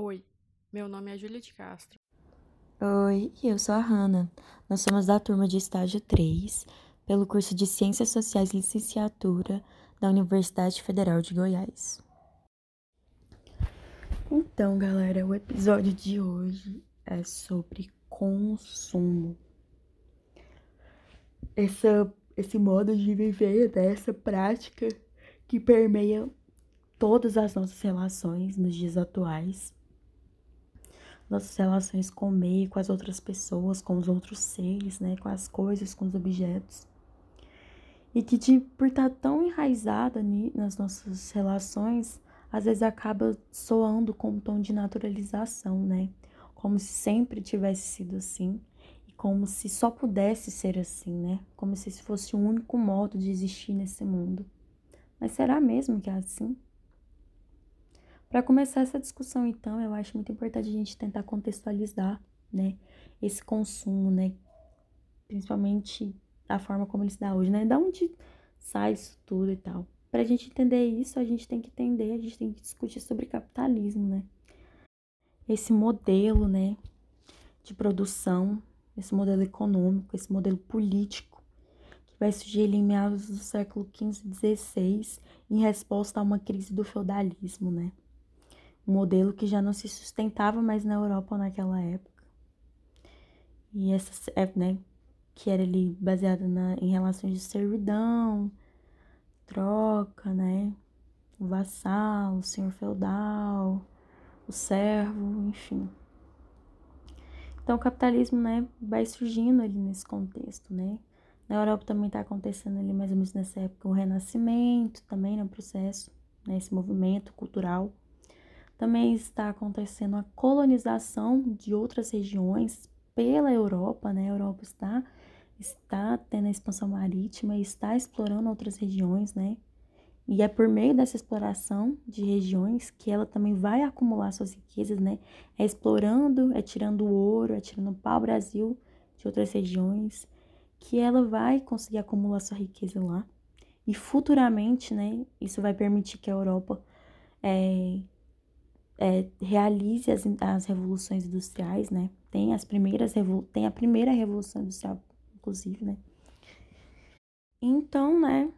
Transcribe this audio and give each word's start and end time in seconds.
Oi, 0.00 0.24
meu 0.72 0.86
nome 0.86 1.12
é 1.12 1.18
Júlia 1.18 1.40
de 1.40 1.52
Castro. 1.52 1.98
Oi, 2.80 3.32
eu 3.42 3.58
sou 3.58 3.74
a 3.74 3.80
Hanna. 3.80 4.30
Nós 4.70 4.80
somos 4.80 5.06
da 5.06 5.18
turma 5.18 5.48
de 5.48 5.56
estágio 5.56 6.00
3, 6.00 6.64
pelo 7.04 7.26
curso 7.26 7.52
de 7.52 7.66
Ciências 7.66 8.10
Sociais 8.10 8.52
Licenciatura 8.52 9.60
da 10.00 10.08
Universidade 10.08 10.80
Federal 10.84 11.20
de 11.20 11.34
Goiás. 11.34 12.00
Então, 14.30 14.78
galera, 14.78 15.26
o 15.26 15.34
episódio 15.34 15.92
de 15.92 16.20
hoje 16.20 16.80
é 17.04 17.24
sobre 17.24 17.90
consumo. 18.08 19.36
Essa, 21.56 22.14
esse 22.36 22.56
modo 22.56 22.96
de 22.96 23.16
viver, 23.16 23.68
dessa 23.68 24.12
né, 24.12 24.18
prática 24.22 24.86
que 25.48 25.58
permeia 25.58 26.30
todas 27.00 27.36
as 27.36 27.52
nossas 27.56 27.80
relações 27.80 28.56
nos 28.56 28.76
dias 28.76 28.96
atuais 28.96 29.76
nossas 31.28 31.56
relações 31.56 32.10
com 32.10 32.28
o 32.28 32.32
meio, 32.32 32.68
com 32.68 32.78
as 32.78 32.88
outras 32.88 33.20
pessoas, 33.20 33.82
com 33.82 33.96
os 33.98 34.08
outros 34.08 34.38
seres, 34.38 34.98
né, 35.00 35.16
com 35.16 35.28
as 35.28 35.46
coisas, 35.48 35.94
com 35.94 36.06
os 36.06 36.14
objetos. 36.14 36.86
E 38.14 38.22
que 38.22 38.38
de, 38.38 38.60
por 38.60 38.88
estar 38.88 39.10
tão 39.10 39.44
enraizada 39.44 40.24
nas 40.54 40.78
nossas 40.78 41.30
relações, 41.30 42.20
às 42.50 42.64
vezes 42.64 42.82
acaba 42.82 43.36
soando 43.52 44.14
com 44.14 44.30
um 44.30 44.40
tom 44.40 44.60
de 44.60 44.72
naturalização, 44.72 45.78
né? 45.84 46.08
Como 46.54 46.78
se 46.78 46.86
sempre 46.86 47.40
tivesse 47.40 47.82
sido 47.82 48.16
assim 48.16 48.60
e 49.06 49.12
como 49.12 49.46
se 49.46 49.68
só 49.68 49.90
pudesse 49.90 50.50
ser 50.50 50.78
assim, 50.78 51.12
né? 51.12 51.40
Como 51.54 51.76
se 51.76 51.90
fosse 52.02 52.34
o 52.34 52.38
único 52.38 52.78
modo 52.78 53.18
de 53.18 53.30
existir 53.30 53.74
nesse 53.74 54.04
mundo. 54.04 54.44
Mas 55.20 55.32
será 55.32 55.60
mesmo 55.60 56.00
que 56.00 56.08
é 56.08 56.14
assim? 56.14 56.56
Para 58.28 58.42
começar 58.42 58.82
essa 58.82 59.00
discussão, 59.00 59.46
então, 59.46 59.80
eu 59.80 59.94
acho 59.94 60.14
muito 60.14 60.30
importante 60.30 60.68
a 60.68 60.72
gente 60.72 60.98
tentar 60.98 61.22
contextualizar, 61.22 62.22
né, 62.52 62.76
esse 63.22 63.42
consumo, 63.42 64.10
né, 64.10 64.34
principalmente 65.26 66.14
a 66.46 66.58
forma 66.58 66.84
como 66.84 67.04
ele 67.04 67.10
se 67.10 67.18
dá 67.18 67.34
hoje, 67.34 67.50
né, 67.50 67.64
da 67.64 67.78
onde 67.78 68.10
sai 68.58 68.92
isso 68.92 69.18
tudo 69.24 69.50
e 69.50 69.56
tal. 69.56 69.86
Para 70.10 70.20
a 70.20 70.24
gente 70.26 70.50
entender 70.50 70.84
isso, 70.84 71.18
a 71.18 71.24
gente 71.24 71.48
tem 71.48 71.58
que 71.58 71.70
entender, 71.70 72.12
a 72.12 72.18
gente 72.18 72.38
tem 72.38 72.52
que 72.52 72.60
discutir 72.60 73.00
sobre 73.00 73.24
capitalismo, 73.24 74.06
né, 74.06 74.22
esse 75.48 75.72
modelo, 75.72 76.46
né, 76.46 76.76
de 77.64 77.72
produção, 77.72 78.62
esse 78.94 79.14
modelo 79.14 79.42
econômico, 79.42 80.14
esse 80.14 80.30
modelo 80.30 80.58
político 80.58 81.42
que 82.06 82.14
vai 82.20 82.30
surgir 82.30 82.74
em 82.74 82.84
meados 82.84 83.28
do 83.28 83.38
século 83.38 83.88
XV 83.90 84.28
e 84.28 84.56
XVI 84.56 85.18
em 85.50 85.60
resposta 85.60 86.20
a 86.20 86.22
uma 86.22 86.38
crise 86.38 86.74
do 86.74 86.84
feudalismo, 86.84 87.70
né 87.70 87.90
um 88.88 88.92
modelo 88.92 89.34
que 89.34 89.46
já 89.46 89.60
não 89.60 89.74
se 89.74 89.86
sustentava 89.86 90.62
mais 90.62 90.84
na 90.84 90.94
Europa 90.94 91.36
naquela 91.36 91.80
época. 91.80 92.24
E 93.72 93.92
essa, 93.92 94.32
é, 94.34 94.50
né, 94.56 94.78
que 95.34 95.50
era 95.50 95.62
ali 95.62 95.96
baseada 96.00 96.48
na, 96.48 96.74
em 96.80 96.90
relações 96.90 97.34
de 97.34 97.40
servidão, 97.40 98.50
troca, 99.46 100.32
né, 100.32 100.72
o 101.38 101.46
vassalo, 101.46 102.38
o 102.38 102.42
senhor 102.42 102.72
feudal, 102.72 103.82
o 104.48 104.52
servo, 104.52 105.46
enfim. 105.48 105.88
Então 107.62 107.76
o 107.76 107.78
capitalismo, 107.78 108.40
né, 108.40 108.66
vai 108.80 109.04
surgindo 109.04 109.62
ali 109.62 109.78
nesse 109.78 110.04
contexto, 110.06 110.72
né. 110.72 110.98
Na 111.46 111.56
Europa 111.56 111.84
também 111.84 112.06
está 112.06 112.20
acontecendo 112.20 112.78
ali 112.78 112.92
mais 112.92 113.10
ou 113.10 113.16
menos 113.16 113.34
nessa 113.34 113.60
época 113.60 113.88
o 113.88 113.92
renascimento 113.92 115.02
também, 115.04 115.36
no 115.36 115.44
né, 115.44 115.48
processo, 115.50 116.10
né, 116.46 116.56
esse 116.56 116.72
movimento 116.74 117.32
cultural 117.34 117.92
também 118.78 119.12
está 119.12 119.50
acontecendo 119.50 120.16
a 120.16 120.24
colonização 120.36 121.42
de 121.42 121.74
outras 121.74 122.10
regiões 122.10 122.88
pela 123.14 123.52
Europa, 123.52 124.12
né? 124.12 124.30
A 124.30 124.34
Europa 124.34 124.62
está 124.62 125.04
está 125.58 126.16
tendo 126.16 126.46
a 126.46 126.50
expansão 126.50 126.88
marítima 126.88 127.58
está 127.58 127.96
explorando 127.96 128.48
outras 128.48 128.76
regiões, 128.76 129.34
né? 129.34 129.56
E 130.28 130.42
é 130.42 130.46
por 130.46 130.68
meio 130.68 130.94
dessa 130.94 131.16
exploração 131.16 131.98
de 132.06 132.24
regiões 132.24 132.90
que 132.90 133.10
ela 133.10 133.26
também 133.26 133.54
vai 133.54 133.82
acumular 133.82 134.30
suas 134.30 134.52
riquezas, 134.52 135.00
né? 135.00 135.18
É 135.58 135.64
explorando, 135.64 136.52
é 136.56 136.62
tirando 136.62 137.04
ouro, 137.06 137.54
é 137.54 137.60
tirando 137.60 137.92
pau-brasil 137.94 138.78
de 139.16 139.26
outras 139.26 139.50
regiões, 139.50 140.28
que 140.78 141.00
ela 141.00 141.24
vai 141.24 141.60
conseguir 141.60 141.98
acumular 141.98 142.38
sua 142.40 142.58
riqueza 142.58 143.02
lá. 143.02 143.26
E 143.86 143.94
futuramente, 143.94 144.94
né? 144.94 145.26
Isso 145.40 145.60
vai 145.60 145.74
permitir 145.74 146.18
que 146.18 146.30
a 146.30 146.34
Europa 146.34 146.80
é, 147.42 148.00
é, 148.98 149.26
realize 149.40 150.10
as, 150.10 150.24
as 150.40 150.66
revoluções 150.66 151.24
industriais, 151.24 151.88
né? 151.88 152.10
Tem 152.30 152.52
as 152.52 152.64
primeiras 152.64 153.14
tem 153.52 153.64
a 153.64 153.70
primeira 153.70 154.10
revolução 154.10 154.62
industrial, 154.62 155.00
inclusive, 155.36 155.84
né? 155.84 155.96
Então, 157.62 158.20
né? 158.20 158.50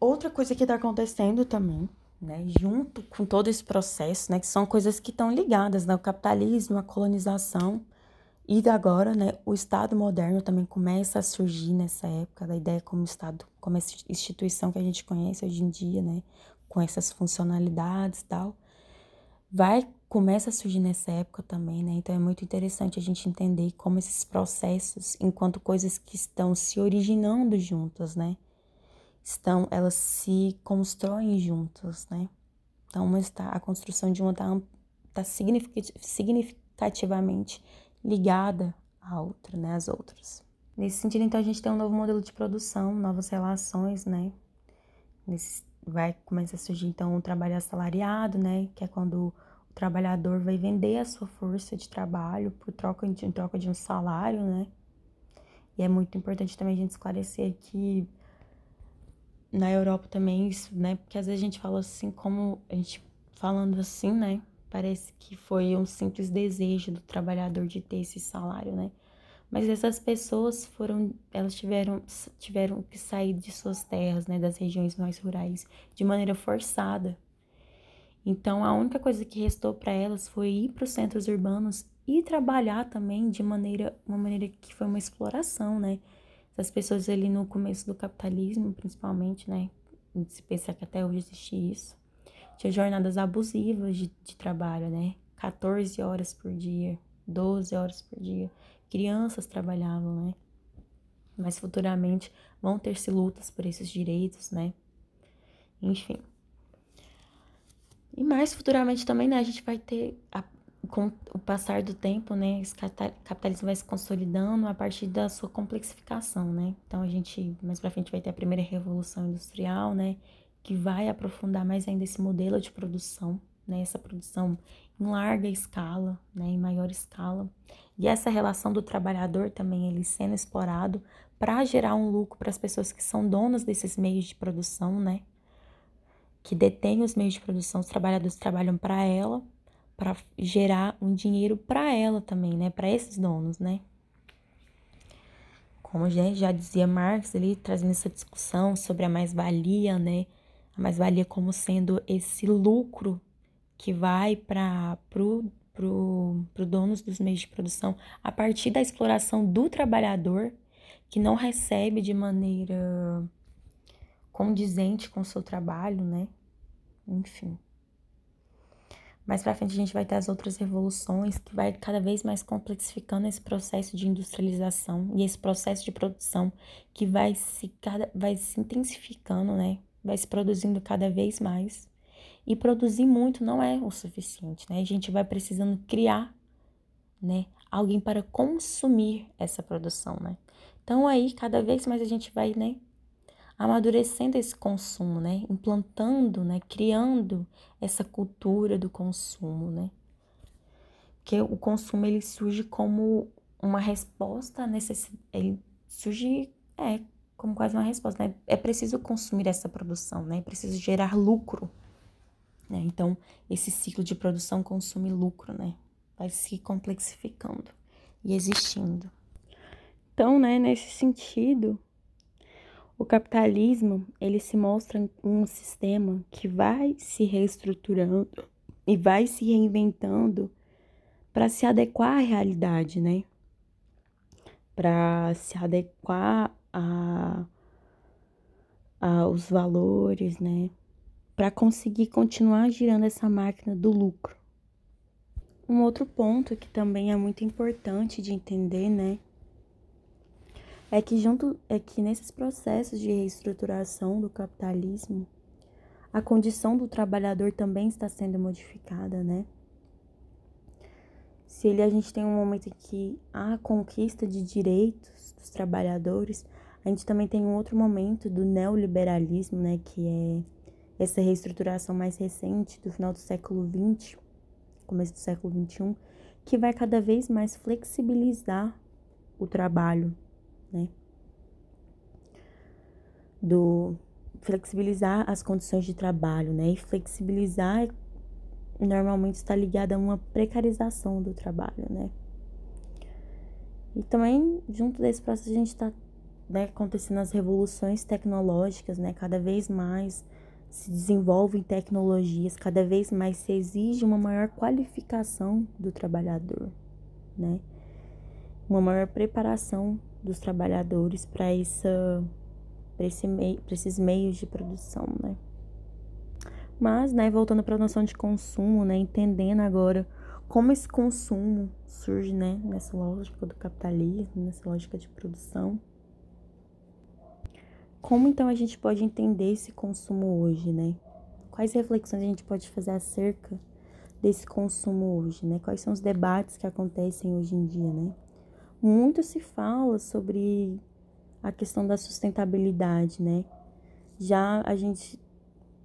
Outra 0.00 0.30
coisa 0.30 0.54
que 0.54 0.64
está 0.64 0.74
acontecendo 0.74 1.44
também, 1.44 1.88
né? 2.20 2.44
Junto 2.58 3.02
com 3.04 3.26
todo 3.26 3.48
esse 3.48 3.62
processo, 3.62 4.32
né? 4.32 4.40
Que 4.40 4.46
são 4.46 4.64
coisas 4.64 4.98
que 4.98 5.10
estão 5.10 5.30
ligadas, 5.30 5.84
né? 5.84 5.94
O 5.94 5.98
capitalismo, 5.98 6.78
a 6.78 6.82
colonização 6.82 7.84
e 8.48 8.66
agora, 8.68 9.14
né? 9.14 9.38
O 9.44 9.52
Estado 9.52 9.94
moderno 9.94 10.40
também 10.40 10.64
começa 10.64 11.18
a 11.18 11.22
surgir 11.22 11.74
nessa 11.74 12.06
época, 12.06 12.46
da 12.46 12.56
ideia 12.56 12.80
como 12.80 13.04
Estado, 13.04 13.44
como 13.60 13.76
essa 13.76 13.94
instituição 14.08 14.72
que 14.72 14.78
a 14.78 14.82
gente 14.82 15.04
conhece 15.04 15.44
hoje 15.44 15.62
em 15.62 15.70
dia, 15.70 16.02
né? 16.02 16.22
Com 16.68 16.80
essas 16.80 17.12
funcionalidades 17.12 18.20
e 18.20 18.24
tal 18.24 18.56
vai 19.52 19.86
começa 20.08 20.50
a 20.50 20.52
surgir 20.52 20.78
nessa 20.78 21.10
época 21.10 21.42
também, 21.42 21.82
né? 21.82 21.92
Então 21.92 22.14
é 22.14 22.18
muito 22.18 22.44
interessante 22.44 22.98
a 22.98 23.02
gente 23.02 23.28
entender 23.28 23.72
como 23.72 23.98
esses 23.98 24.24
processos, 24.24 25.16
enquanto 25.20 25.58
coisas 25.58 25.96
que 25.96 26.16
estão 26.16 26.54
se 26.54 26.78
originando 26.80 27.58
juntas, 27.58 28.14
né? 28.14 28.36
Estão, 29.24 29.66
elas 29.70 29.94
se 29.94 30.58
constroem 30.62 31.38
juntas, 31.38 32.06
né? 32.10 32.28
Então 32.88 33.06
uma 33.06 33.18
está 33.18 33.48
a 33.48 33.60
construção 33.60 34.12
de 34.12 34.20
uma 34.20 34.32
está 34.32 34.60
tá 35.14 35.24
significativamente 35.24 37.64
ligada 38.04 38.74
à 39.00 39.20
outra, 39.20 39.56
né? 39.56 39.74
Às 39.74 39.88
outras. 39.88 40.42
Nesse 40.76 40.98
sentido, 40.98 41.24
então 41.24 41.40
a 41.40 41.42
gente 41.42 41.62
tem 41.62 41.72
um 41.72 41.76
novo 41.76 41.94
modelo 41.94 42.20
de 42.20 42.32
produção, 42.32 42.94
novas 42.94 43.28
relações, 43.28 44.04
né? 44.04 44.30
Nesse 45.26 45.64
vai 45.86 46.14
começar 46.24 46.56
a 46.56 46.58
surgir 46.58 46.86
então 46.86 47.16
o 47.16 47.22
trabalho 47.22 47.56
assalariado, 47.56 48.38
né, 48.38 48.68
que 48.74 48.84
é 48.84 48.88
quando 48.88 49.32
o 49.70 49.74
trabalhador 49.74 50.38
vai 50.38 50.56
vender 50.56 50.98
a 50.98 51.04
sua 51.04 51.26
força 51.26 51.76
de 51.76 51.88
trabalho 51.88 52.50
por 52.52 52.72
troca 52.72 53.08
de, 53.08 53.26
em 53.26 53.30
troca 53.30 53.58
de 53.58 53.68
um 53.68 53.74
salário, 53.74 54.40
né? 54.40 54.66
E 55.76 55.82
é 55.82 55.88
muito 55.88 56.16
importante 56.18 56.56
também 56.56 56.74
a 56.74 56.76
gente 56.76 56.90
esclarecer 56.90 57.54
que 57.54 58.06
na 59.50 59.70
Europa 59.70 60.06
também 60.08 60.48
isso, 60.48 60.70
né? 60.74 60.96
Porque 60.96 61.18
às 61.18 61.26
vezes 61.26 61.40
a 61.40 61.44
gente 61.44 61.58
fala 61.58 61.80
assim, 61.80 62.10
como 62.10 62.60
a 62.68 62.74
gente 62.74 63.02
falando 63.36 63.78
assim, 63.80 64.12
né? 64.12 64.42
Parece 64.68 65.12
que 65.18 65.36
foi 65.36 65.74
um 65.76 65.86
simples 65.86 66.30
desejo 66.30 66.92
do 66.92 67.00
trabalhador 67.00 67.66
de 67.66 67.80
ter 67.80 68.00
esse 68.00 68.20
salário, 68.20 68.72
né? 68.72 68.90
Mas 69.52 69.68
essas 69.68 70.00
pessoas 70.00 70.64
foram, 70.64 71.12
elas 71.30 71.54
tiveram, 71.54 72.02
tiveram 72.38 72.80
que 72.80 72.96
sair 72.96 73.34
de 73.34 73.52
suas 73.52 73.84
terras, 73.84 74.26
né, 74.26 74.38
das 74.38 74.56
regiões 74.56 74.96
mais 74.96 75.18
rurais, 75.18 75.66
de 75.94 76.02
maneira 76.02 76.34
forçada. 76.34 77.18
Então, 78.24 78.64
a 78.64 78.72
única 78.72 78.98
coisa 78.98 79.26
que 79.26 79.42
restou 79.42 79.74
para 79.74 79.92
elas 79.92 80.26
foi 80.26 80.48
ir 80.50 80.68
para 80.70 80.84
os 80.84 80.90
centros 80.90 81.28
urbanos 81.28 81.84
e 82.08 82.22
trabalhar 82.22 82.88
também 82.88 83.28
de 83.28 83.42
maneira, 83.42 83.94
uma 84.08 84.16
maneira 84.16 84.48
que 84.48 84.74
foi 84.74 84.86
uma 84.86 84.98
exploração, 84.98 85.78
né? 85.78 85.98
As 86.56 86.70
pessoas 86.70 87.06
ali 87.10 87.28
no 87.28 87.44
começo 87.44 87.84
do 87.84 87.94
capitalismo, 87.94 88.72
principalmente, 88.72 89.50
né? 89.50 89.68
Se 90.28 90.42
pensar 90.42 90.72
que 90.72 90.84
até 90.84 91.04
hoje 91.04 91.18
existe 91.18 91.56
isso. 91.56 91.94
Tinha 92.56 92.72
jornadas 92.72 93.18
abusivas 93.18 93.98
de, 93.98 94.10
de 94.24 94.34
trabalho, 94.34 94.88
né? 94.88 95.14
14 95.36 96.00
horas 96.00 96.32
por 96.32 96.52
dia, 96.54 96.98
12 97.26 97.74
horas 97.74 98.00
por 98.00 98.18
dia 98.18 98.50
crianças 98.92 99.46
trabalhavam, 99.46 100.26
né? 100.26 100.34
Mas 101.34 101.58
futuramente 101.58 102.30
vão 102.60 102.78
ter-se 102.78 103.10
lutas 103.10 103.50
por 103.50 103.64
esses 103.64 103.88
direitos, 103.88 104.50
né? 104.50 104.74
Enfim. 105.80 106.18
E 108.14 108.22
mais 108.22 108.52
futuramente 108.52 109.06
também, 109.06 109.26
né? 109.26 109.38
A 109.38 109.42
gente 109.42 109.62
vai 109.62 109.78
ter, 109.78 110.22
a, 110.30 110.44
com 110.88 111.10
o 111.32 111.38
passar 111.38 111.82
do 111.82 111.94
tempo, 111.94 112.34
né? 112.34 112.60
Esse 112.60 112.74
capitalismo 112.76 113.64
vai 113.64 113.74
se 113.74 113.82
consolidando 113.82 114.68
a 114.68 114.74
partir 114.74 115.06
da 115.06 115.26
sua 115.30 115.48
complexificação, 115.48 116.52
né? 116.52 116.74
Então 116.86 117.00
a 117.00 117.08
gente, 117.08 117.56
mais 117.62 117.80
pra 117.80 117.90
frente, 117.90 118.12
vai 118.12 118.20
ter 118.20 118.28
a 118.28 118.34
primeira 118.34 118.62
revolução 118.62 119.26
industrial, 119.26 119.94
né? 119.94 120.16
Que 120.62 120.74
vai 120.74 121.08
aprofundar 121.08 121.64
mais 121.64 121.88
ainda 121.88 122.04
esse 122.04 122.20
modelo 122.20 122.60
de 122.60 122.70
produção, 122.70 123.40
né? 123.66 123.80
Essa 123.80 123.98
produção 123.98 124.58
em 125.00 125.04
larga 125.04 125.48
escala, 125.48 126.18
né? 126.34 126.46
Em 126.46 126.58
maior 126.58 126.90
escala. 126.90 127.48
E 127.98 128.08
essa 128.08 128.30
relação 128.30 128.72
do 128.72 128.82
trabalhador 128.82 129.50
também 129.50 129.88
ele 129.88 130.04
sendo 130.04 130.34
explorado 130.34 131.02
para 131.38 131.64
gerar 131.64 131.94
um 131.94 132.08
lucro 132.08 132.38
para 132.38 132.50
as 132.50 132.58
pessoas 132.58 132.92
que 132.92 133.02
são 133.02 133.28
donas 133.28 133.64
desses 133.64 133.96
meios 133.96 134.26
de 134.26 134.34
produção, 134.34 135.00
né? 135.00 135.20
Que 136.42 136.54
detêm 136.54 137.02
os 137.02 137.14
meios 137.14 137.34
de 137.34 137.40
produção, 137.40 137.80
os 137.80 137.86
trabalhadores 137.86 138.36
trabalham 138.36 138.76
para 138.76 139.02
ela, 139.02 139.42
para 139.96 140.16
gerar 140.38 140.96
um 141.00 141.14
dinheiro 141.14 141.56
para 141.56 141.92
ela 141.92 142.20
também, 142.20 142.56
né? 142.56 142.70
Para 142.70 142.88
esses 142.88 143.18
donos, 143.18 143.58
né? 143.58 143.80
Como 145.82 146.08
já, 146.08 146.32
já 146.32 146.52
dizia 146.52 146.86
Marx 146.86 147.34
ali, 147.34 147.54
trazendo 147.54 147.90
essa 147.90 148.08
discussão 148.08 148.74
sobre 148.74 149.04
a 149.04 149.08
mais-valia, 149.08 149.98
né? 149.98 150.26
A 150.76 150.80
mais-valia 150.80 151.24
como 151.24 151.52
sendo 151.52 152.02
esse 152.06 152.46
lucro 152.46 153.20
que 153.82 153.92
vai 153.92 154.36
para 154.36 154.96
pro, 155.10 155.44
pro, 155.72 156.46
pro 156.54 156.64
donos 156.64 157.02
dos 157.02 157.18
meios 157.18 157.40
de 157.40 157.48
produção 157.48 157.96
a 158.22 158.30
partir 158.30 158.70
da 158.70 158.80
exploração 158.80 159.44
do 159.44 159.68
trabalhador 159.68 160.52
que 161.10 161.18
não 161.18 161.34
recebe 161.34 162.00
de 162.00 162.14
maneira 162.14 163.28
condizente 164.30 165.10
com 165.10 165.22
o 165.22 165.24
seu 165.24 165.42
trabalho, 165.42 166.00
né? 166.00 166.28
Enfim. 167.08 167.58
Mais 169.26 169.42
para 169.42 169.52
frente 169.52 169.72
a 169.72 169.76
gente 169.76 169.92
vai 169.92 170.04
ter 170.04 170.14
as 170.14 170.28
outras 170.28 170.56
revoluções 170.56 171.38
que 171.38 171.52
vai 171.52 171.72
cada 171.72 172.00
vez 172.00 172.22
mais 172.22 172.40
complexificando 172.40 173.26
esse 173.26 173.40
processo 173.40 173.96
de 173.96 174.06
industrialização 174.06 175.10
e 175.16 175.24
esse 175.24 175.36
processo 175.36 175.84
de 175.84 175.90
produção 175.90 176.52
que 176.94 177.04
vai 177.04 177.34
se 177.34 177.66
cada 177.80 178.08
vai 178.14 178.36
se 178.36 178.60
intensificando, 178.60 179.56
né? 179.56 179.80
Vai 180.04 180.16
se 180.16 180.26
produzindo 180.28 180.80
cada 180.80 181.10
vez 181.10 181.40
mais. 181.40 181.90
E 182.46 182.56
produzir 182.56 183.06
muito 183.06 183.44
não 183.44 183.62
é 183.62 183.76
o 183.76 183.90
suficiente, 183.90 184.66
né? 184.68 184.80
A 184.80 184.84
gente 184.84 185.10
vai 185.10 185.24
precisando 185.24 185.78
criar, 185.86 186.34
né, 187.20 187.46
alguém 187.70 188.00
para 188.00 188.22
consumir 188.22 189.28
essa 189.38 189.62
produção, 189.62 190.16
né? 190.20 190.36
Então 190.82 191.06
aí 191.06 191.32
cada 191.32 191.62
vez 191.62 191.86
mais 191.86 192.02
a 192.02 192.04
gente 192.04 192.32
vai, 192.32 192.52
né, 192.56 192.76
amadurecendo 193.58 194.36
esse 194.36 194.56
consumo, 194.56 195.20
né? 195.20 195.44
Implantando, 195.48 196.42
né? 196.42 196.60
Criando 196.68 197.46
essa 197.80 198.02
cultura 198.02 198.76
do 198.76 198.90
consumo, 198.90 199.70
né? 199.70 199.90
Que 201.24 201.40
o 201.40 201.56
consumo 201.56 202.04
ele 202.04 202.20
surge 202.20 202.64
como 202.64 203.28
uma 203.62 203.78
resposta 203.78 204.66
necessidade, 204.66 205.22
ele 205.32 205.60
surge 205.86 206.50
é 206.76 207.00
como 207.36 207.54
quase 207.54 207.76
uma 207.76 207.84
resposta, 207.84 208.26
né? 208.26 208.34
É 208.46 208.56
preciso 208.56 208.98
consumir 208.98 209.46
essa 209.46 209.68
produção, 209.68 210.24
né? 210.24 210.38
É 210.38 210.42
preciso 210.42 210.76
gerar 210.78 211.16
lucro, 211.16 211.70
né? 212.72 212.78
Então, 212.78 213.14
esse 213.50 213.70
ciclo 213.70 214.02
de 214.02 214.14
produção 214.14 214.62
consome 214.62 215.10
lucro, 215.10 215.52
né? 215.52 215.74
Vai 216.18 216.30
se 216.30 216.56
complexificando 216.56 217.70
e 218.24 218.34
existindo. 218.34 219.10
Então, 220.14 220.38
né, 220.38 220.58
nesse 220.58 220.90
sentido, 220.90 221.78
o 222.98 223.04
capitalismo, 223.04 224.06
ele 224.18 224.40
se 224.40 224.56
mostra 224.56 225.06
um 225.22 225.44
sistema 225.46 226.24
que 226.30 226.48
vai 226.48 226.96
se 226.98 227.24
reestruturando 227.24 228.48
e 228.86 228.96
vai 228.96 229.26
se 229.26 229.44
reinventando 229.44 230.50
para 231.30 231.50
se 231.50 231.66
adequar 231.66 232.18
à 232.18 232.20
realidade, 232.20 233.02
né? 233.02 233.24
Para 234.74 235.34
se 235.34 235.58
adequar 235.58 236.50
a, 236.72 237.44
a 238.98 239.28
os 239.28 239.50
valores, 239.50 240.38
né? 240.38 240.70
Para 241.42 241.50
conseguir 241.50 242.06
continuar 242.06 242.70
girando 242.70 243.04
essa 243.04 243.28
máquina 243.28 243.74
do 243.74 243.90
lucro. 243.90 244.36
Um 245.68 245.82
outro 245.82 246.06
ponto 246.06 246.54
que 246.54 246.70
também 246.70 247.10
é 247.10 247.16
muito 247.16 247.42
importante 247.42 248.22
de 248.22 248.32
entender, 248.32 248.88
né? 248.88 249.18
é 250.88 251.02
que 251.02 251.18
junto 251.18 251.58
é 251.68 251.80
que 251.80 252.00
nesses 252.00 252.30
processos 252.30 253.00
de 253.00 253.08
reestruturação 253.08 254.20
do 254.20 254.30
capitalismo, 254.30 255.26
a 256.12 256.22
condição 256.22 256.76
do 256.76 256.86
trabalhador 256.86 257.50
também 257.50 257.88
está 257.88 258.08
sendo 258.08 258.38
modificada, 258.38 259.24
né? 259.24 259.44
Se 261.48 261.66
ele, 261.66 261.82
a 261.82 261.90
gente 261.90 262.12
tem 262.14 262.24
um 262.24 262.36
momento 262.36 262.68
em 262.68 262.72
que 262.78 263.18
há 263.34 263.54
a 263.54 263.58
conquista 263.58 264.28
de 264.28 264.44
direitos 264.44 265.34
dos 265.36 265.50
trabalhadores, 265.50 266.46
a 266.84 266.88
gente 266.88 267.04
também 267.04 267.26
tem 267.26 267.44
um 267.44 267.56
outro 267.56 267.76
momento 267.76 268.30
do 268.30 268.44
neoliberalismo, 268.44 269.58
né, 269.58 269.80
que 269.84 270.06
é 270.06 270.61
essa 271.02 271.20
reestruturação 271.20 271.94
mais 271.94 272.16
recente 272.16 272.80
do 272.80 272.92
final 272.92 273.12
do 273.12 273.18
século 273.18 273.68
XX, 273.68 274.16
começo 274.86 275.12
do 275.12 275.18
século 275.18 275.52
XXI, 275.52 275.96
que 276.44 276.56
vai 276.56 276.72
cada 276.72 277.00
vez 277.00 277.28
mais 277.28 277.56
flexibilizar 277.56 278.72
o 279.38 279.46
trabalho, 279.46 280.16
né? 280.72 280.88
Do 283.40 283.96
flexibilizar 284.42 285.28
as 285.28 285.42
condições 285.42 285.84
de 285.84 285.94
trabalho, 285.94 286.52
né? 286.52 286.68
E 286.70 286.76
flexibilizar 286.76 287.88
normalmente 288.78 289.34
está 289.36 289.56
ligada 289.56 289.96
a 289.96 289.98
uma 289.98 290.18
precarização 290.32 291.20
do 291.20 291.34
trabalho, 291.34 291.86
né? 291.90 292.10
E 293.96 294.02
também, 294.04 294.62
junto 294.68 295.02
desse 295.02 295.20
processo, 295.20 295.50
a 295.50 295.54
gente 295.54 295.68
está 295.68 295.92
né, 296.48 296.64
acontecendo 296.64 297.18
as 297.18 297.32
revoluções 297.32 298.04
tecnológicas, 298.04 298.98
né? 298.98 299.12
Cada 299.12 299.38
vez 299.38 299.68
mais 299.68 300.24
se 300.72 300.90
desenvolvem 300.90 301.62
tecnologias, 301.62 302.56
cada 302.56 302.82
vez 302.82 303.12
mais 303.12 303.36
se 303.36 303.52
exige 303.52 304.06
uma 304.06 304.16
maior 304.16 304.48
qualificação 304.48 305.68
do 305.78 305.92
trabalhador, 305.92 306.70
né? 307.36 307.60
Uma 308.68 308.80
maior 308.80 309.06
preparação 309.06 310.00
dos 310.24 310.40
trabalhadores 310.40 311.26
para 311.26 311.52
essa 311.52 312.24
para 312.96 313.06
esse 313.06 313.28
meio, 313.28 313.60
esses 313.70 313.98
meios 313.98 314.36
de 314.36 314.46
produção, 314.46 315.06
né? 315.22 315.36
Mas, 316.80 317.12
né, 317.12 317.30
voltando 317.30 317.62
para 317.62 317.74
a 317.74 317.78
noção 317.78 318.02
de 318.02 318.14
consumo, 318.14 318.82
né, 318.84 318.96
entendendo 318.96 319.60
agora 319.60 320.08
como 320.48 320.72
esse 320.72 320.88
consumo 320.88 321.70
surge, 321.86 322.32
né, 322.32 322.58
nessa 322.64 322.96
lógica 322.96 323.44
do 323.44 323.54
capitalismo, 323.54 324.42
nessa 324.42 324.68
lógica 324.68 324.96
de 324.96 325.08
produção. 325.08 325.78
Como 328.02 328.28
então 328.28 328.48
a 328.48 328.54
gente 328.54 328.76
pode 328.76 329.02
entender 329.02 329.52
esse 329.52 329.72
consumo 329.72 330.40
hoje, 330.40 330.70
né? 330.70 330.94
Quais 331.50 331.72
reflexões 331.72 332.22
a 332.22 332.26
gente 332.26 332.44
pode 332.44 332.68
fazer 332.68 332.90
acerca 332.90 333.58
desse 334.20 334.46
consumo 334.46 335.16
hoje, 335.16 335.46
né? 335.46 335.58
Quais 335.62 335.80
são 335.80 335.92
os 335.92 336.00
debates 336.00 336.58
que 336.58 336.66
acontecem 336.66 337.34
hoje 337.34 337.54
em 337.54 337.64
dia, 337.64 337.90
né? 337.90 338.12
muito 338.82 339.22
se 339.22 339.38
fala 339.38 339.96
sobre 340.00 340.80
a 341.40 341.52
questão 341.52 341.86
da 341.86 341.96
sustentabilidade, 341.96 343.22
né? 343.22 343.44
Já 344.18 344.60
a 344.66 344.74
gente 344.74 345.20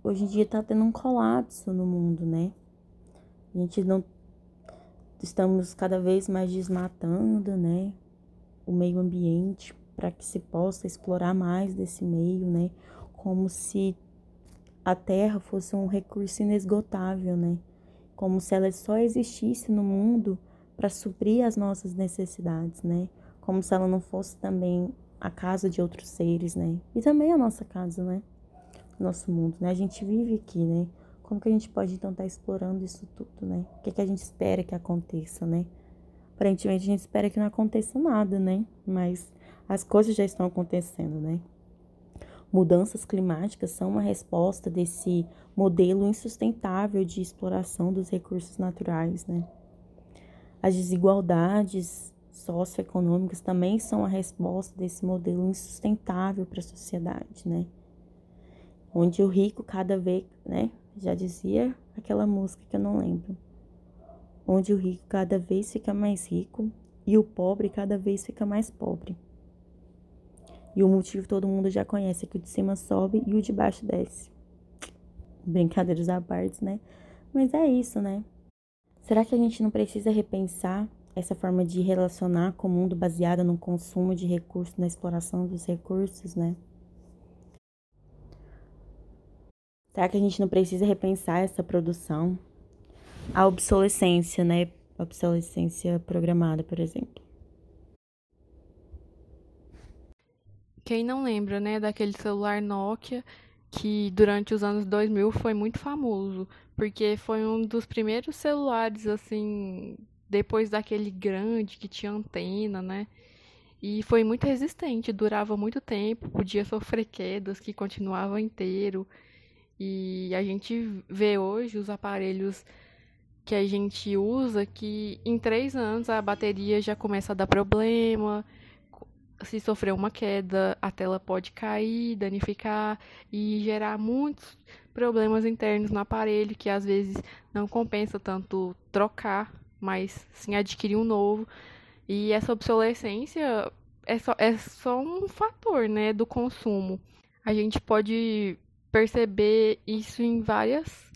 hoje 0.03 0.23
em 0.23 0.27
dia 0.27 0.43
está 0.43 0.63
tendo 0.63 0.83
um 0.83 0.91
colapso 0.91 1.71
no 1.71 1.85
mundo, 1.85 2.25
né? 2.25 2.51
A 3.53 3.57
gente 3.59 3.83
não 3.83 4.03
estamos 5.21 5.75
cada 5.75 5.99
vez 5.99 6.27
mais 6.27 6.51
desmatando, 6.51 7.55
né? 7.55 7.93
O 8.65 8.71
meio 8.71 8.99
ambiente 8.99 9.75
para 9.97 10.11
que 10.11 10.23
se 10.23 10.39
possa 10.39 10.85
explorar 10.85 11.33
mais 11.33 11.73
desse 11.73 12.05
meio, 12.05 12.45
né? 12.45 12.69
Como 13.11 13.49
se 13.49 13.97
a 14.85 14.95
terra 14.95 15.39
fosse 15.39 15.75
um 15.75 15.87
recurso 15.87 16.43
inesgotável, 16.43 17.35
né? 17.35 17.57
Como 18.15 18.39
se 18.39 18.55
ela 18.55 18.71
só 18.71 18.97
existisse 18.97 19.71
no 19.71 19.83
mundo 19.83 20.37
para 20.77 20.87
suprir 20.87 21.43
as 21.43 21.57
nossas 21.57 21.95
necessidades, 21.95 22.83
né? 22.83 23.09
Como 23.41 23.61
se 23.63 23.73
ela 23.73 23.87
não 23.87 23.99
fosse 23.99 24.37
também 24.37 24.93
a 25.19 25.31
casa 25.31 25.67
de 25.69 25.81
outros 25.81 26.07
seres, 26.07 26.55
né? 26.55 26.77
E 26.95 27.01
também 27.01 27.33
a 27.33 27.37
nossa 27.37 27.65
casa, 27.65 28.03
né? 28.03 28.21
Nosso 28.99 29.31
mundo, 29.31 29.55
né? 29.59 29.71
A 29.71 29.73
gente 29.73 30.05
vive 30.05 30.35
aqui, 30.35 30.63
né? 30.63 30.87
Como 31.23 31.41
que 31.41 31.49
a 31.49 31.51
gente 31.51 31.69
pode 31.69 31.95
então 31.95 32.11
estar 32.11 32.23
tá 32.23 32.27
explorando 32.27 32.85
isso 32.85 33.05
tudo, 33.15 33.45
né? 33.45 33.65
O 33.79 33.81
que, 33.81 33.91
que 33.91 34.01
a 34.01 34.05
gente 34.05 34.19
espera 34.19 34.63
que 34.63 34.75
aconteça, 34.75 35.45
né? 35.45 35.65
Aparentemente 36.35 36.83
a 36.83 36.85
gente 36.85 36.99
espera 36.99 37.29
que 37.31 37.39
não 37.39 37.47
aconteça 37.47 37.97
nada, 37.97 38.39
né? 38.39 38.63
Mas 38.85 39.31
as 39.67 39.83
coisas 39.83 40.15
já 40.15 40.23
estão 40.23 40.45
acontecendo, 40.45 41.19
né? 41.19 41.39
Mudanças 42.51 43.03
climáticas 43.03 43.71
são 43.71 43.89
uma 43.89 44.01
resposta 44.01 44.69
desse 44.69 45.25
modelo 45.55 46.07
insustentável 46.07 47.03
de 47.03 47.21
exploração 47.21 47.91
dos 47.91 48.09
recursos 48.09 48.57
naturais, 48.57 49.25
né? 49.27 49.45
As 50.61 50.73
desigualdades 50.73 52.13
socioeconômicas 52.31 53.41
também 53.41 53.79
são 53.79 54.05
a 54.05 54.07
resposta 54.07 54.77
desse 54.77 55.05
modelo 55.05 55.49
insustentável 55.49 56.45
para 56.45 56.59
a 56.59 56.63
sociedade, 56.63 57.43
né? 57.45 57.65
Onde 58.93 59.21
o 59.21 59.27
rico 59.27 59.61
cada 59.61 59.97
vez, 59.97 60.25
né? 60.45 60.71
Já 60.95 61.13
dizia 61.13 61.75
aquela 61.97 62.25
música 62.25 62.63
que 62.69 62.75
eu 62.77 62.79
não 62.79 62.97
lembro. 62.97 63.35
Onde 64.47 64.73
o 64.73 64.77
rico 64.77 65.03
cada 65.09 65.37
vez 65.37 65.71
fica 65.71 65.93
mais 65.93 66.25
rico 66.27 66.71
e 67.05 67.17
o 67.17 67.23
pobre 67.23 67.69
cada 67.69 67.97
vez 67.97 68.25
fica 68.25 68.45
mais 68.45 68.69
pobre. 68.71 69.15
E 70.77 70.83
o 70.83 70.87
motivo 70.87 71.27
todo 71.27 71.47
mundo 71.47 71.71
já 71.71 71.83
conhece, 71.83 72.25
é 72.25 72.27
que 72.29 72.37
o 72.37 72.39
de 72.39 72.47
cima 72.47 72.75
sobe 72.75 73.23
e 73.25 73.33
o 73.33 73.41
de 73.41 73.51
baixo 73.51 73.83
desce. 73.83 74.29
Brincadeiras 75.43 76.07
à 76.07 76.21
parte, 76.21 76.63
né? 76.63 76.79
Mas 77.33 77.51
é 77.51 77.65
isso, 77.65 77.99
né? 77.99 78.23
Será 79.01 79.25
que 79.25 79.33
a 79.33 79.37
gente 79.39 79.63
não 79.63 79.71
precisa 79.71 80.11
repensar 80.11 80.87
essa 81.15 81.33
forma 81.33 81.65
de 81.65 81.81
relacionar 81.81 82.53
com 82.53 82.67
o 82.67 82.69
mundo 82.69 82.95
baseada 82.95 83.43
no 83.43 83.57
consumo 83.57 84.13
de 84.13 84.27
recursos, 84.27 84.77
na 84.77 84.85
exploração 84.85 85.47
dos 85.47 85.65
recursos, 85.65 86.35
né? 86.35 86.55
Será 89.95 90.07
que 90.07 90.17
a 90.17 90.19
gente 90.19 90.39
não 90.39 90.47
precisa 90.47 90.85
repensar 90.85 91.39
essa 91.39 91.63
produção 91.63 92.37
a 93.33 93.47
obsolescência, 93.47 94.43
né? 94.43 94.69
Obsolescência 94.95 95.97
programada, 96.05 96.63
por 96.63 96.79
exemplo. 96.79 97.26
Quem 100.87 101.03
não 101.03 101.21
lembra, 101.21 101.59
né, 101.59 101.81
daquele 101.81 102.13
celular 102.13 102.61
Nokia 102.61 103.21
que 103.69 104.09
durante 104.11 104.53
os 104.53 104.63
anos 104.63 104.85
2000 104.85 105.33
foi 105.33 105.53
muito 105.53 105.77
famoso, 105.77 106.47
porque 106.77 107.17
foi 107.17 107.45
um 107.45 107.61
dos 107.61 107.85
primeiros 107.85 108.37
celulares 108.37 109.05
assim, 109.05 109.97
depois 110.29 110.69
daquele 110.69 111.11
grande 111.11 111.77
que 111.77 111.89
tinha 111.89 112.09
antena, 112.13 112.81
né? 112.81 113.05
E 113.83 114.01
foi 114.01 114.23
muito 114.23 114.45
resistente, 114.47 115.11
durava 115.11 115.57
muito 115.57 115.81
tempo, 115.81 116.29
podia 116.29 116.63
sofrer 116.63 117.03
quedas 117.03 117.59
que 117.59 117.73
continuava 117.73 118.39
inteiro. 118.39 119.05
E 119.77 120.33
a 120.33 120.41
gente 120.41 121.03
vê 121.09 121.37
hoje 121.37 121.77
os 121.77 121.89
aparelhos 121.89 122.65
que 123.43 123.55
a 123.55 123.67
gente 123.67 124.15
usa 124.15 124.65
que 124.65 125.19
em 125.25 125.37
três 125.37 125.75
anos 125.75 126.09
a 126.09 126.21
bateria 126.21 126.81
já 126.81 126.95
começa 126.95 127.33
a 127.33 127.35
dar 127.35 127.47
problema. 127.47 128.45
Se 129.43 129.59
sofrer 129.59 129.93
uma 129.93 130.09
queda, 130.09 130.77
a 130.81 130.89
tela 130.89 131.19
pode 131.19 131.51
cair, 131.51 132.15
danificar 132.15 132.99
e 133.31 133.59
gerar 133.63 133.97
muitos 133.97 134.57
problemas 134.93 135.45
internos 135.45 135.91
no 135.91 135.99
aparelho 135.99 136.55
que 136.55 136.69
às 136.69 136.83
vezes 136.83 137.15
não 137.53 137.67
compensa 137.67 138.19
tanto 138.19 138.75
trocar, 138.91 139.53
mas 139.79 140.25
sim 140.33 140.55
adquirir 140.55 140.95
um 140.95 141.03
novo. 141.03 141.47
E 142.07 142.31
essa 142.31 142.53
obsolescência 142.53 143.71
é 144.05 144.17
só, 144.17 144.33
é 144.37 144.57
só 144.57 144.99
um 144.99 145.27
fator 145.27 145.87
né, 145.87 146.13
do 146.13 146.25
consumo. 146.25 146.99
A 147.45 147.53
gente 147.53 147.79
pode 147.79 148.57
perceber 148.91 149.79
isso 149.85 150.23
em 150.23 150.41
várias 150.41 151.11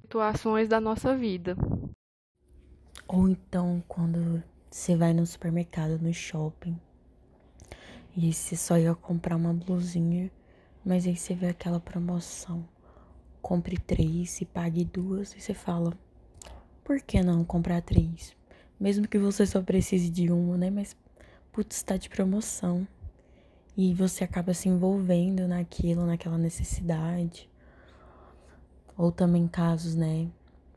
situações 0.00 0.68
da 0.68 0.80
nossa 0.80 1.14
vida. 1.14 1.56
Ou 3.06 3.28
então 3.28 3.82
quando 3.86 4.42
você 4.74 4.96
vai 4.96 5.14
no 5.14 5.24
supermercado, 5.24 6.00
no 6.00 6.12
shopping, 6.12 6.76
e 8.16 8.32
você 8.32 8.56
só 8.56 8.76
ia 8.76 8.92
comprar 8.92 9.36
uma 9.36 9.54
blusinha, 9.54 10.28
mas 10.84 11.06
aí 11.06 11.16
você 11.16 11.32
vê 11.32 11.46
aquela 11.46 11.78
promoção. 11.78 12.68
Compre 13.40 13.78
três 13.78 14.40
e 14.40 14.44
pague 14.44 14.84
duas, 14.84 15.32
e 15.36 15.40
você 15.40 15.54
fala, 15.54 15.96
por 16.82 17.00
que 17.00 17.22
não 17.22 17.44
comprar 17.44 17.82
três? 17.82 18.34
Mesmo 18.78 19.06
que 19.06 19.16
você 19.16 19.46
só 19.46 19.62
precise 19.62 20.10
de 20.10 20.28
uma, 20.32 20.58
né? 20.58 20.70
Mas, 20.70 20.96
putz, 21.52 21.80
tá 21.84 21.96
de 21.96 22.08
promoção. 22.08 22.84
E 23.76 23.94
você 23.94 24.24
acaba 24.24 24.52
se 24.54 24.68
envolvendo 24.68 25.46
naquilo, 25.46 26.04
naquela 26.04 26.36
necessidade. 26.36 27.48
Ou 28.98 29.12
também 29.12 29.46
casos, 29.46 29.94
né? 29.94 30.28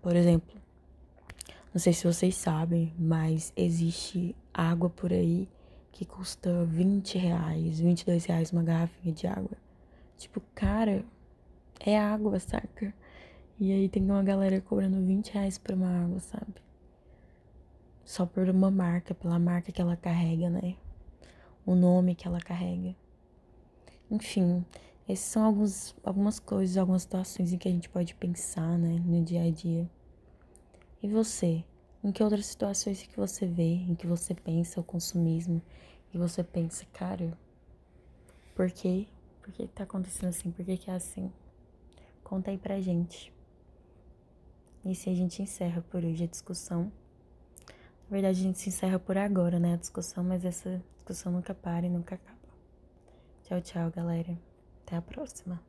Por 0.04 0.16
exemplo, 0.16 0.56
não 1.78 1.80
sei 1.80 1.94
se 1.94 2.08
vocês 2.08 2.34
sabem, 2.34 2.92
mas 2.98 3.54
existe 3.56 4.36
água 4.52 4.90
por 4.90 5.14
aí 5.14 5.48
que 5.92 6.06
custa 6.06 6.66
20 6.66 7.20
reais, 7.20 7.80
22 7.80 8.26
reais 8.26 8.52
uma 8.52 8.64
garrafinha 8.64 9.14
de 9.14 9.28
água. 9.28 9.56
Tipo, 10.18 10.42
cara, 10.56 11.06
é 11.80 11.96
água, 11.96 12.40
saca? 12.40 12.92
E 13.60 13.72
aí 13.72 13.88
tem 13.90 14.02
uma 14.04 14.24
galera 14.24 14.60
cobrando 14.60 15.06
20 15.06 15.30
reais 15.30 15.60
por 15.60 15.76
uma 15.76 16.04
água, 16.04 16.20
sabe? 16.20 16.56
Só 18.04 18.26
por 18.26 18.50
uma 18.50 18.72
marca, 18.72 19.14
pela 19.14 19.38
marca 19.38 19.72
que 19.72 19.80
ela 19.80 19.96
carrega, 19.96 20.50
né? 20.50 20.78
O 21.64 21.76
nome 21.76 22.16
que 22.16 22.28
ela 22.28 22.40
carrega. 22.40 22.96
Enfim, 24.10 24.66
essas 25.08 25.28
são 25.28 25.44
alguns, 25.46 25.96
algumas 26.04 26.40
coisas, 26.40 26.76
algumas 26.76 27.04
situações 27.04 27.54
em 27.54 27.58
que 27.60 27.70
a 27.70 27.72
gente 27.72 27.88
pode 27.88 28.16
pensar, 28.16 28.80
né, 28.80 29.00
no 29.06 29.24
dia 29.24 29.44
a 29.44 29.52
dia. 29.52 29.88
E 31.02 31.08
você? 31.08 31.64
Em 32.04 32.12
que 32.12 32.24
outras 32.24 32.46
situações 32.46 33.04
que 33.04 33.18
você 33.18 33.46
vê, 33.46 33.74
em 33.74 33.96
que 33.96 34.08
você 34.08 34.34
pensa 34.34 34.80
o 34.80 34.84
consumismo, 34.84 35.62
e 36.14 36.18
você 36.18 36.44
pensa, 36.44 36.86
cara, 36.94 37.38
por 38.56 38.72
quê? 38.72 39.08
Por 39.42 39.52
que 39.52 39.68
tá 39.68 39.84
acontecendo 39.84 40.30
assim? 40.30 40.52
Por 40.52 40.66
que, 40.66 40.78
que 40.78 40.90
é 40.90 40.94
assim? 40.94 41.32
Conta 42.24 42.52
aí 42.52 42.58
pra 42.58 42.82
gente. 42.82 43.32
E 44.84 44.96
se 44.96 45.10
a 45.10 45.14
gente 45.14 45.42
encerra 45.42 45.82
por 45.90 46.04
hoje 46.04 46.24
a 46.24 46.28
discussão. 46.28 46.92
Na 47.68 48.10
verdade, 48.10 48.40
a 48.40 48.44
gente 48.44 48.58
se 48.58 48.70
encerra 48.70 48.98
por 48.98 49.18
agora, 49.18 49.60
né? 49.60 49.74
A 49.74 49.78
discussão, 49.78 50.24
mas 50.24 50.46
essa 50.46 50.82
discussão 50.96 51.32
nunca 51.32 51.54
para 51.54 51.86
e 51.86 51.90
nunca 51.90 52.16
acaba. 52.16 52.38
Tchau, 53.44 53.62
tchau, 53.62 53.92
galera. 53.92 54.38
Até 54.86 54.96
a 54.96 55.02
próxima. 55.02 55.62